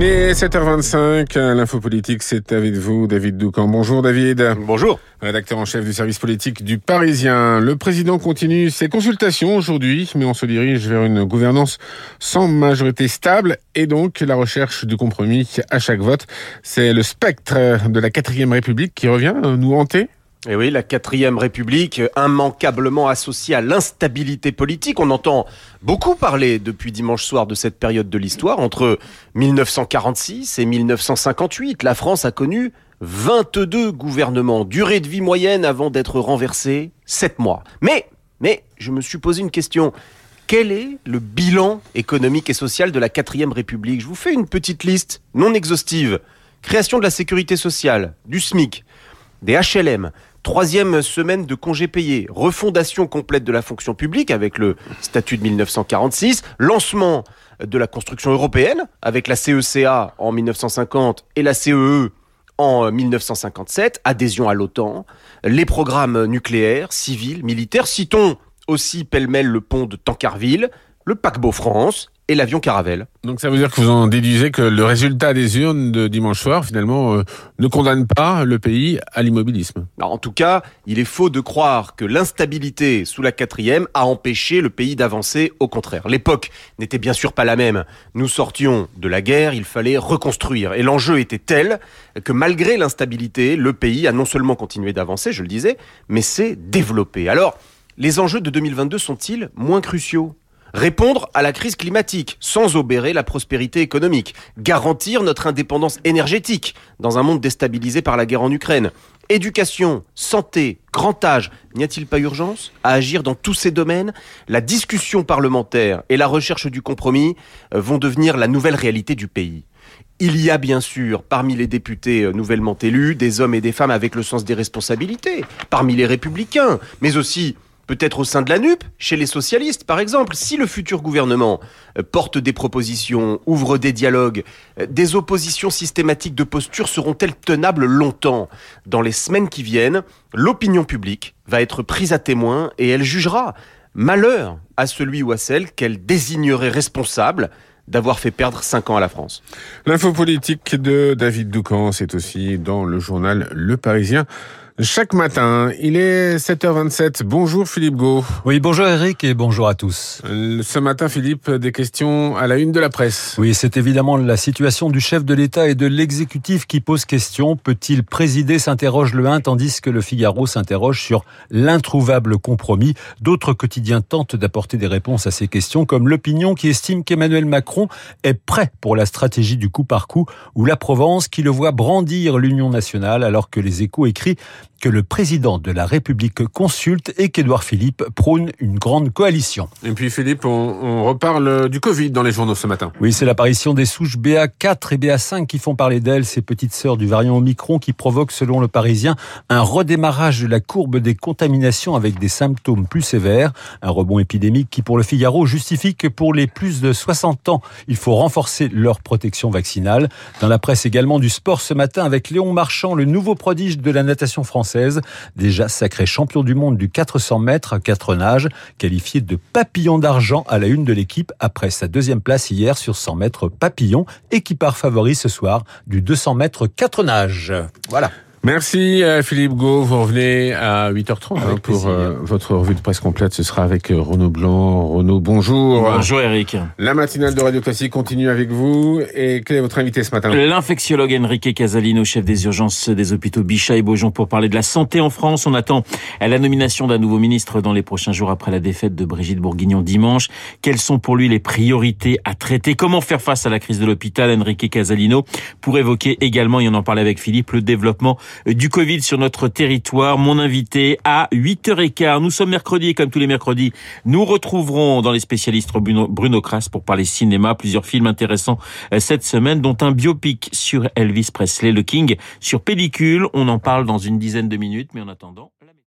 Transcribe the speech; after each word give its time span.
Il 0.00 0.06
est 0.06 0.32
7h25, 0.32 1.38
l'info 1.38 1.78
politique, 1.78 2.22
c'est 2.22 2.52
avec 2.52 2.72
vous, 2.72 3.06
David 3.06 3.36
Doucan. 3.36 3.68
Bonjour 3.68 4.00
David. 4.00 4.56
Bonjour. 4.66 4.98
Rédacteur 5.20 5.58
en 5.58 5.66
chef 5.66 5.84
du 5.84 5.92
service 5.92 6.18
politique 6.18 6.64
du 6.64 6.78
Parisien. 6.78 7.60
Le 7.60 7.76
président 7.76 8.18
continue 8.18 8.70
ses 8.70 8.88
consultations 8.88 9.54
aujourd'hui, 9.54 10.10
mais 10.14 10.24
on 10.24 10.32
se 10.32 10.46
dirige 10.46 10.88
vers 10.88 11.04
une 11.04 11.24
gouvernance 11.24 11.76
sans 12.18 12.48
majorité 12.48 13.08
stable 13.08 13.58
et 13.74 13.86
donc 13.86 14.20
la 14.20 14.36
recherche 14.36 14.86
du 14.86 14.96
compromis 14.96 15.56
à 15.70 15.78
chaque 15.78 16.00
vote. 16.00 16.26
C'est 16.62 16.94
le 16.94 17.02
spectre 17.02 17.90
de 17.90 18.00
la 18.00 18.08
quatrième 18.08 18.52
république 18.52 18.94
qui 18.94 19.06
revient 19.06 19.34
nous 19.58 19.74
hanter 19.74 20.08
et 20.46 20.52
eh 20.52 20.56
oui, 20.56 20.70
la 20.70 20.82
quatrième 20.82 21.36
république, 21.36 22.00
immanquablement 22.16 23.08
associée 23.08 23.54
à 23.54 23.60
l'instabilité 23.60 24.52
politique. 24.52 24.98
On 24.98 25.10
entend 25.10 25.44
beaucoup 25.82 26.14
parler 26.14 26.58
depuis 26.58 26.92
dimanche 26.92 27.24
soir 27.24 27.46
de 27.46 27.54
cette 27.54 27.78
période 27.78 28.08
de 28.08 28.16
l'histoire. 28.16 28.58
Entre 28.58 28.98
1946 29.34 30.58
et 30.58 30.64
1958, 30.64 31.82
la 31.82 31.94
France 31.94 32.24
a 32.24 32.32
connu 32.32 32.72
22 33.02 33.92
gouvernements. 33.92 34.64
Durée 34.64 35.00
de 35.00 35.08
vie 35.08 35.20
moyenne 35.20 35.66
avant 35.66 35.90
d'être 35.90 36.18
renversée, 36.18 36.90
7 37.04 37.38
mois. 37.38 37.62
Mais, 37.82 38.08
mais, 38.40 38.64
je 38.78 38.92
me 38.92 39.02
suis 39.02 39.18
posé 39.18 39.42
une 39.42 39.50
question. 39.50 39.92
Quel 40.46 40.72
est 40.72 40.96
le 41.04 41.18
bilan 41.18 41.82
économique 41.94 42.48
et 42.48 42.54
social 42.54 42.92
de 42.92 42.98
la 42.98 43.10
quatrième 43.10 43.52
république? 43.52 44.00
Je 44.00 44.06
vous 44.06 44.14
fais 44.14 44.32
une 44.32 44.48
petite 44.48 44.84
liste 44.84 45.20
non 45.34 45.52
exhaustive. 45.52 46.18
Création 46.62 46.96
de 46.96 47.02
la 47.02 47.10
sécurité 47.10 47.56
sociale, 47.56 48.14
du 48.24 48.40
SMIC, 48.40 48.84
des 49.42 49.58
HLM, 49.58 50.10
Troisième 50.42 51.02
semaine 51.02 51.44
de 51.44 51.54
congés 51.54 51.86
payés, 51.86 52.26
refondation 52.30 53.06
complète 53.06 53.44
de 53.44 53.52
la 53.52 53.60
fonction 53.60 53.94
publique 53.94 54.30
avec 54.30 54.56
le 54.56 54.76
statut 55.02 55.36
de 55.36 55.42
1946, 55.42 56.42
lancement 56.58 57.24
de 57.62 57.76
la 57.76 57.86
construction 57.86 58.30
européenne 58.30 58.88
avec 59.02 59.28
la 59.28 59.36
CECA 59.36 60.14
en 60.16 60.32
1950 60.32 61.26
et 61.36 61.42
la 61.42 61.52
CEE 61.52 61.72
e 61.72 62.12
en 62.56 62.90
1957, 62.90 64.00
adhésion 64.04 64.48
à 64.48 64.54
l'OTAN, 64.54 65.04
les 65.44 65.66
programmes 65.66 66.24
nucléaires, 66.24 66.92
civils, 66.92 67.44
militaires, 67.44 67.86
citons 67.86 68.38
aussi 68.66 69.04
pêle-mêle 69.04 69.46
le 69.46 69.60
pont 69.60 69.84
de 69.84 69.96
Tancarville, 69.96 70.70
le 71.04 71.16
paquebot 71.16 71.52
France 71.52 72.10
et 72.30 72.36
l'avion 72.36 72.60
Caravelle. 72.60 73.08
Donc 73.24 73.40
ça 73.40 73.50
veut 73.50 73.56
dire 73.58 73.72
que 73.72 73.80
vous 73.80 73.90
en 73.90 74.06
déduisez 74.06 74.52
que 74.52 74.62
le 74.62 74.84
résultat 74.84 75.34
des 75.34 75.58
urnes 75.58 75.90
de 75.90 76.06
dimanche 76.06 76.40
soir, 76.40 76.64
finalement, 76.64 77.14
euh, 77.14 77.24
ne 77.58 77.66
condamne 77.66 78.06
pas 78.06 78.44
le 78.44 78.60
pays 78.60 79.00
à 79.12 79.22
l'immobilisme. 79.22 79.88
En 80.00 80.16
tout 80.16 80.30
cas, 80.30 80.62
il 80.86 81.00
est 81.00 81.04
faux 81.04 81.28
de 81.28 81.40
croire 81.40 81.96
que 81.96 82.04
l'instabilité 82.04 83.04
sous 83.04 83.20
la 83.20 83.32
quatrième 83.32 83.88
a 83.94 84.06
empêché 84.06 84.60
le 84.60 84.70
pays 84.70 84.94
d'avancer. 84.94 85.52
Au 85.58 85.66
contraire, 85.66 86.06
l'époque 86.06 86.50
n'était 86.78 86.98
bien 86.98 87.12
sûr 87.12 87.32
pas 87.32 87.44
la 87.44 87.56
même. 87.56 87.84
Nous 88.14 88.28
sortions 88.28 88.86
de 88.96 89.08
la 89.08 89.22
guerre, 89.22 89.52
il 89.52 89.64
fallait 89.64 89.98
reconstruire. 89.98 90.74
Et 90.74 90.84
l'enjeu 90.84 91.18
était 91.18 91.38
tel 91.38 91.80
que 92.22 92.32
malgré 92.32 92.76
l'instabilité, 92.76 93.56
le 93.56 93.72
pays 93.72 94.06
a 94.06 94.12
non 94.12 94.24
seulement 94.24 94.54
continué 94.54 94.92
d'avancer, 94.92 95.32
je 95.32 95.42
le 95.42 95.48
disais, 95.48 95.78
mais 96.08 96.22
s'est 96.22 96.54
développé. 96.54 97.28
Alors, 97.28 97.58
les 97.98 98.20
enjeux 98.20 98.40
de 98.40 98.50
2022 98.50 98.98
sont-ils 98.98 99.50
moins 99.56 99.80
cruciaux? 99.80 100.36
Répondre 100.74 101.28
à 101.34 101.42
la 101.42 101.52
crise 101.52 101.76
climatique 101.76 102.36
sans 102.40 102.76
obérer 102.76 103.12
la 103.12 103.22
prospérité 103.22 103.80
économique. 103.80 104.34
Garantir 104.58 105.22
notre 105.22 105.46
indépendance 105.46 105.98
énergétique 106.04 106.74
dans 107.00 107.18
un 107.18 107.22
monde 107.22 107.40
déstabilisé 107.40 108.02
par 108.02 108.16
la 108.16 108.26
guerre 108.26 108.42
en 108.42 108.50
Ukraine. 108.50 108.90
Éducation, 109.28 110.02
santé, 110.16 110.80
grand 110.92 111.24
âge, 111.24 111.52
n'y 111.76 111.84
a-t-il 111.84 112.06
pas 112.06 112.18
urgence 112.18 112.72
à 112.82 112.92
agir 112.94 113.22
dans 113.22 113.36
tous 113.36 113.54
ces 113.54 113.70
domaines? 113.70 114.12
La 114.48 114.60
discussion 114.60 115.22
parlementaire 115.22 116.02
et 116.08 116.16
la 116.16 116.26
recherche 116.26 116.66
du 116.66 116.82
compromis 116.82 117.36
euh, 117.72 117.80
vont 117.80 117.98
devenir 117.98 118.36
la 118.36 118.48
nouvelle 118.48 118.74
réalité 118.74 119.14
du 119.14 119.28
pays. 119.28 119.64
Il 120.18 120.36
y 120.40 120.50
a 120.50 120.58
bien 120.58 120.80
sûr 120.80 121.22
parmi 121.22 121.54
les 121.54 121.68
députés 121.68 122.22
euh, 122.22 122.32
nouvellement 122.32 122.76
élus 122.82 123.14
des 123.14 123.40
hommes 123.40 123.54
et 123.54 123.60
des 123.60 123.70
femmes 123.70 123.92
avec 123.92 124.16
le 124.16 124.24
sens 124.24 124.44
des 124.44 124.54
responsabilités, 124.54 125.44
parmi 125.70 125.94
les 125.94 126.06
républicains, 126.06 126.80
mais 127.00 127.16
aussi 127.16 127.56
peut-être 127.90 128.20
au 128.20 128.24
sein 128.24 128.42
de 128.42 128.50
la 128.50 128.60
NUP, 128.60 128.84
chez 128.98 129.16
les 129.16 129.26
socialistes 129.26 129.82
par 129.82 129.98
exemple, 129.98 130.36
si 130.36 130.56
le 130.56 130.68
futur 130.68 131.02
gouvernement 131.02 131.58
euh, 131.98 132.04
porte 132.04 132.38
des 132.38 132.52
propositions, 132.52 133.40
ouvre 133.46 133.78
des 133.78 133.92
dialogues, 133.92 134.44
euh, 134.78 134.86
des 134.88 135.16
oppositions 135.16 135.70
systématiques 135.70 136.36
de 136.36 136.44
posture 136.44 136.88
seront-elles 136.88 137.34
tenables 137.34 137.86
longtemps? 137.86 138.48
Dans 138.86 139.00
les 139.00 139.10
semaines 139.10 139.48
qui 139.48 139.64
viennent, 139.64 140.04
l'opinion 140.32 140.84
publique 140.84 141.34
va 141.48 141.60
être 141.62 141.82
prise 141.82 142.12
à 142.12 142.20
témoin 142.20 142.70
et 142.78 142.88
elle 142.90 143.02
jugera 143.02 143.54
malheur 143.94 144.60
à 144.76 144.86
celui 144.86 145.24
ou 145.24 145.32
à 145.32 145.36
celle 145.36 145.72
qu'elle 145.72 146.06
désignerait 146.06 146.68
responsable 146.68 147.50
d'avoir 147.88 148.20
fait 148.20 148.30
perdre 148.30 148.62
5 148.62 148.90
ans 148.90 148.96
à 148.98 149.00
la 149.00 149.08
France. 149.08 149.42
L'info 149.84 150.12
politique 150.12 150.76
de 150.76 151.14
David 151.14 151.50
Doucan, 151.50 151.90
c'est 151.90 152.14
aussi 152.14 152.56
dans 152.56 152.84
le 152.84 153.00
journal 153.00 153.48
Le 153.50 153.76
Parisien 153.76 154.26
chaque 154.82 155.14
matin. 155.14 155.70
Il 155.80 155.96
est 155.96 156.36
7h27. 156.36 157.22
Bonjour 157.24 157.68
Philippe 157.68 157.96
Gau. 157.96 158.24
Oui, 158.44 158.60
bonjour 158.60 158.86
Eric 158.86 159.24
et 159.24 159.34
bonjour 159.34 159.68
à 159.68 159.74
tous. 159.74 160.22
Euh, 160.24 160.62
ce 160.62 160.78
matin, 160.78 161.08
Philippe, 161.08 161.50
des 161.50 161.72
questions 161.72 162.36
à 162.36 162.46
la 162.46 162.56
une 162.58 162.72
de 162.72 162.80
la 162.80 162.88
presse. 162.88 163.34
Oui, 163.38 163.54
c'est 163.54 163.76
évidemment 163.76 164.16
la 164.16 164.36
situation 164.36 164.90
du 164.90 165.00
chef 165.00 165.24
de 165.24 165.34
l'État 165.34 165.68
et 165.68 165.74
de 165.74 165.86
l'exécutif 165.86 166.66
qui 166.66 166.80
pose 166.80 167.04
question. 167.04 167.56
Peut-il 167.56 168.04
présider 168.04 168.58
s'interroge 168.58 169.14
le 169.14 169.26
1, 169.26 169.40
tandis 169.40 169.80
que 169.80 169.90
le 169.90 170.00
Figaro 170.00 170.46
s'interroge 170.46 171.02
sur 171.02 171.24
l'introuvable 171.50 172.38
compromis? 172.38 172.94
D'autres 173.20 173.52
quotidiens 173.52 174.00
tentent 174.00 174.36
d'apporter 174.36 174.76
des 174.76 174.86
réponses 174.86 175.26
à 175.26 175.30
ces 175.30 175.48
questions, 175.48 175.84
comme 175.84 176.08
l'opinion 176.08 176.54
qui 176.54 176.68
estime 176.68 177.04
qu'Emmanuel 177.04 177.44
Macron 177.44 177.88
est 178.22 178.34
prêt 178.34 178.72
pour 178.80 178.96
la 178.96 179.06
stratégie 179.06 179.56
du 179.56 179.68
coup 179.68 179.84
par 179.84 180.06
coup, 180.06 180.26
ou 180.54 180.64
la 180.64 180.76
Provence 180.76 181.28
qui 181.28 181.42
le 181.42 181.50
voit 181.50 181.72
brandir 181.72 182.38
l'Union 182.38 182.70
nationale, 182.70 183.24
alors 183.24 183.50
que 183.50 183.60
les 183.60 183.82
échos 183.82 184.06
écrits 184.06 184.36
que 184.80 184.88
le 184.88 185.02
président 185.02 185.58
de 185.58 185.70
la 185.70 185.84
République 185.84 186.46
consulte 186.48 187.12
et 187.18 187.28
qu'Édouard 187.28 187.62
Philippe 187.62 188.02
prône 188.14 188.50
une 188.58 188.78
grande 188.78 189.12
coalition. 189.12 189.68
Et 189.84 189.92
puis 189.92 190.10
Philippe, 190.10 190.44
on, 190.46 191.04
reparle 191.04 191.68
du 191.68 191.80
Covid 191.80 192.10
dans 192.10 192.22
les 192.22 192.32
journaux 192.32 192.54
ce 192.54 192.66
matin. 192.66 192.90
Oui, 193.00 193.12
c'est 193.12 193.24
l'apparition 193.24 193.74
des 193.74 193.84
souches 193.84 194.16
BA4 194.16 194.94
et 194.94 194.96
BA5 194.96 195.46
qui 195.46 195.58
font 195.58 195.74
parler 195.74 196.00
d'elles, 196.00 196.24
ces 196.24 196.40
petites 196.40 196.72
sœurs 196.72 196.96
du 196.96 197.06
variant 197.06 197.36
Omicron 197.36 197.78
qui 197.78 197.92
provoquent, 197.92 198.32
selon 198.32 198.58
le 198.58 198.68
Parisien, 198.68 199.16
un 199.50 199.60
redémarrage 199.60 200.42
de 200.42 200.46
la 200.46 200.60
courbe 200.60 200.96
des 200.96 201.14
contaminations 201.14 201.94
avec 201.94 202.18
des 202.18 202.28
symptômes 202.28 202.86
plus 202.86 203.02
sévères. 203.02 203.52
Un 203.82 203.90
rebond 203.90 204.18
épidémique 204.18 204.68
qui, 204.70 204.82
pour 204.82 204.96
le 204.96 205.02
Figaro, 205.02 205.44
justifie 205.44 205.94
que 205.94 206.08
pour 206.08 206.32
les 206.32 206.46
plus 206.46 206.80
de 206.80 206.92
60 206.92 207.50
ans, 207.50 207.62
il 207.86 207.96
faut 207.96 208.14
renforcer 208.14 208.68
leur 208.72 209.00
protection 209.00 209.50
vaccinale. 209.50 210.08
Dans 210.40 210.48
la 210.48 210.58
presse 210.58 210.86
également 210.86 211.18
du 211.18 211.28
sport 211.28 211.60
ce 211.60 211.74
matin 211.74 212.04
avec 212.04 212.30
Léon 212.30 212.52
Marchand, 212.52 212.94
le 212.94 213.04
nouveau 213.04 213.34
prodige 213.34 213.78
de 213.78 213.90
la 213.90 214.02
natation 214.02 214.42
française 214.42 214.69
déjà 215.36 215.68
sacré 215.68 216.06
champion 216.06 216.42
du 216.42 216.54
monde 216.54 216.76
du 216.76 216.88
400 216.88 217.38
mètres 217.38 217.72
à 217.72 217.80
quatre 217.80 218.14
nages, 218.14 218.48
qualifié 218.78 219.20
de 219.20 219.36
papillon 219.36 219.98
d'argent 219.98 220.44
à 220.48 220.58
la 220.58 220.66
une 220.66 220.84
de 220.84 220.92
l'équipe 220.92 221.32
après 221.38 221.70
sa 221.70 221.88
deuxième 221.88 222.20
place 222.20 222.50
hier 222.50 222.78
sur 222.78 222.96
100 222.96 223.16
mètres 223.16 223.48
papillon 223.48 224.06
et 224.30 224.40
qui 224.40 224.54
part 224.54 224.76
favori 224.76 225.14
ce 225.14 225.28
soir 225.28 225.64
du 225.86 226.02
200 226.02 226.34
mètres 226.34 226.66
quatre 226.66 227.02
nages. 227.02 227.52
Voilà. 227.88 228.10
Merci 228.42 229.02
euh, 229.02 229.22
Philippe 229.22 229.52
Gau. 229.52 229.82
Vous 229.82 230.00
revenez 230.00 230.54
à 230.54 230.90
8h30 230.90 231.36
hein, 231.36 231.56
pour 231.62 231.86
euh, 231.86 232.14
votre 232.22 232.54
revue 232.54 232.74
de 232.74 232.80
presse 232.80 232.98
complète. 232.98 233.34
Ce 233.34 233.42
sera 233.42 233.64
avec 233.64 233.90
euh, 233.90 234.00
Renaud 234.00 234.30
Blanc. 234.30 234.88
Renaud, 234.88 235.20
bonjour. 235.20 235.82
Bonjour 235.82 236.22
Eric. 236.22 236.56
La 236.78 236.94
matinale 236.94 237.34
de 237.34 237.40
Radio 237.42 237.60
Classique 237.60 237.92
continue 237.92 238.30
avec 238.30 238.50
vous. 238.50 239.02
Et 239.14 239.42
quel 239.44 239.58
est 239.58 239.60
votre 239.60 239.78
invité 239.78 240.02
ce 240.04 240.14
matin? 240.14 240.30
L'infectiologue 240.30 241.14
Enrique 241.20 241.54
Casalino, 241.54 242.02
chef 242.06 242.24
des 242.24 242.46
urgences 242.46 242.88
des 242.88 243.12
hôpitaux 243.12 243.42
Bichat 243.42 243.76
et 243.76 243.82
Beaujon 243.82 244.10
pour 244.10 244.26
parler 244.26 244.48
de 244.48 244.54
la 244.54 244.62
santé 244.62 245.02
en 245.02 245.10
France. 245.10 245.46
On 245.46 245.52
attend 245.52 245.84
la 246.22 246.38
nomination 246.38 246.86
d'un 246.86 246.98
nouveau 246.98 247.18
ministre 247.18 247.60
dans 247.60 247.74
les 247.74 247.82
prochains 247.82 248.12
jours 248.12 248.30
après 248.30 248.50
la 248.50 248.60
défaite 248.60 248.94
de 248.94 249.04
Brigitte 249.04 249.38
Bourguignon 249.38 249.82
dimanche. 249.82 250.28
Quelles 250.62 250.78
sont 250.78 250.98
pour 250.98 251.14
lui 251.14 251.28
les 251.28 251.40
priorités 251.40 252.18
à 252.24 252.34
traiter? 252.34 252.74
Comment 252.74 253.02
faire 253.02 253.20
face 253.20 253.44
à 253.44 253.50
la 253.50 253.58
crise 253.58 253.78
de 253.80 253.84
l'hôpital? 253.84 254.30
Enrique 254.30 254.70
Casalino 254.70 255.26
pour 255.60 255.76
évoquer 255.76 256.16
également, 256.22 256.60
et 256.60 256.68
on 256.70 256.74
en 256.74 256.82
parlait 256.82 257.02
avec 257.02 257.20
Philippe, 257.20 257.50
le 257.50 257.60
développement 257.60 258.16
du 258.46 258.68
Covid 258.68 259.02
sur 259.02 259.18
notre 259.18 259.48
territoire. 259.48 260.18
Mon 260.18 260.38
invité 260.38 260.98
à 261.04 261.28
8h15. 261.32 262.20
Nous 262.20 262.30
sommes 262.30 262.50
mercredi 262.50 262.88
et 262.88 262.94
comme 262.94 263.10
tous 263.10 263.18
les 263.18 263.26
mercredis, 263.26 263.72
nous 264.04 264.24
retrouverons 264.24 265.02
dans 265.02 265.12
les 265.12 265.20
spécialistes 265.20 265.70
Bruno, 265.72 266.08
Bruno 266.08 266.40
pour 266.72 266.84
parler 266.84 267.04
cinéma. 267.04 267.54
Plusieurs 267.54 267.86
films 267.86 268.06
intéressants 268.06 268.58
euh, 268.92 269.00
cette 269.00 269.24
semaine, 269.24 269.60
dont 269.60 269.76
un 269.80 269.92
biopic 269.92 270.50
sur 270.52 270.88
Elvis 270.96 271.28
Presley, 271.32 271.72
le 271.72 271.82
King, 271.82 272.16
sur 272.40 272.60
pellicule. 272.60 273.26
On 273.32 273.48
en 273.48 273.58
parle 273.58 273.86
dans 273.86 273.98
une 273.98 274.18
dizaine 274.18 274.48
de 274.48 274.56
minutes, 274.56 274.90
mais 274.94 275.00
en 275.00 275.08
attendant... 275.08 275.52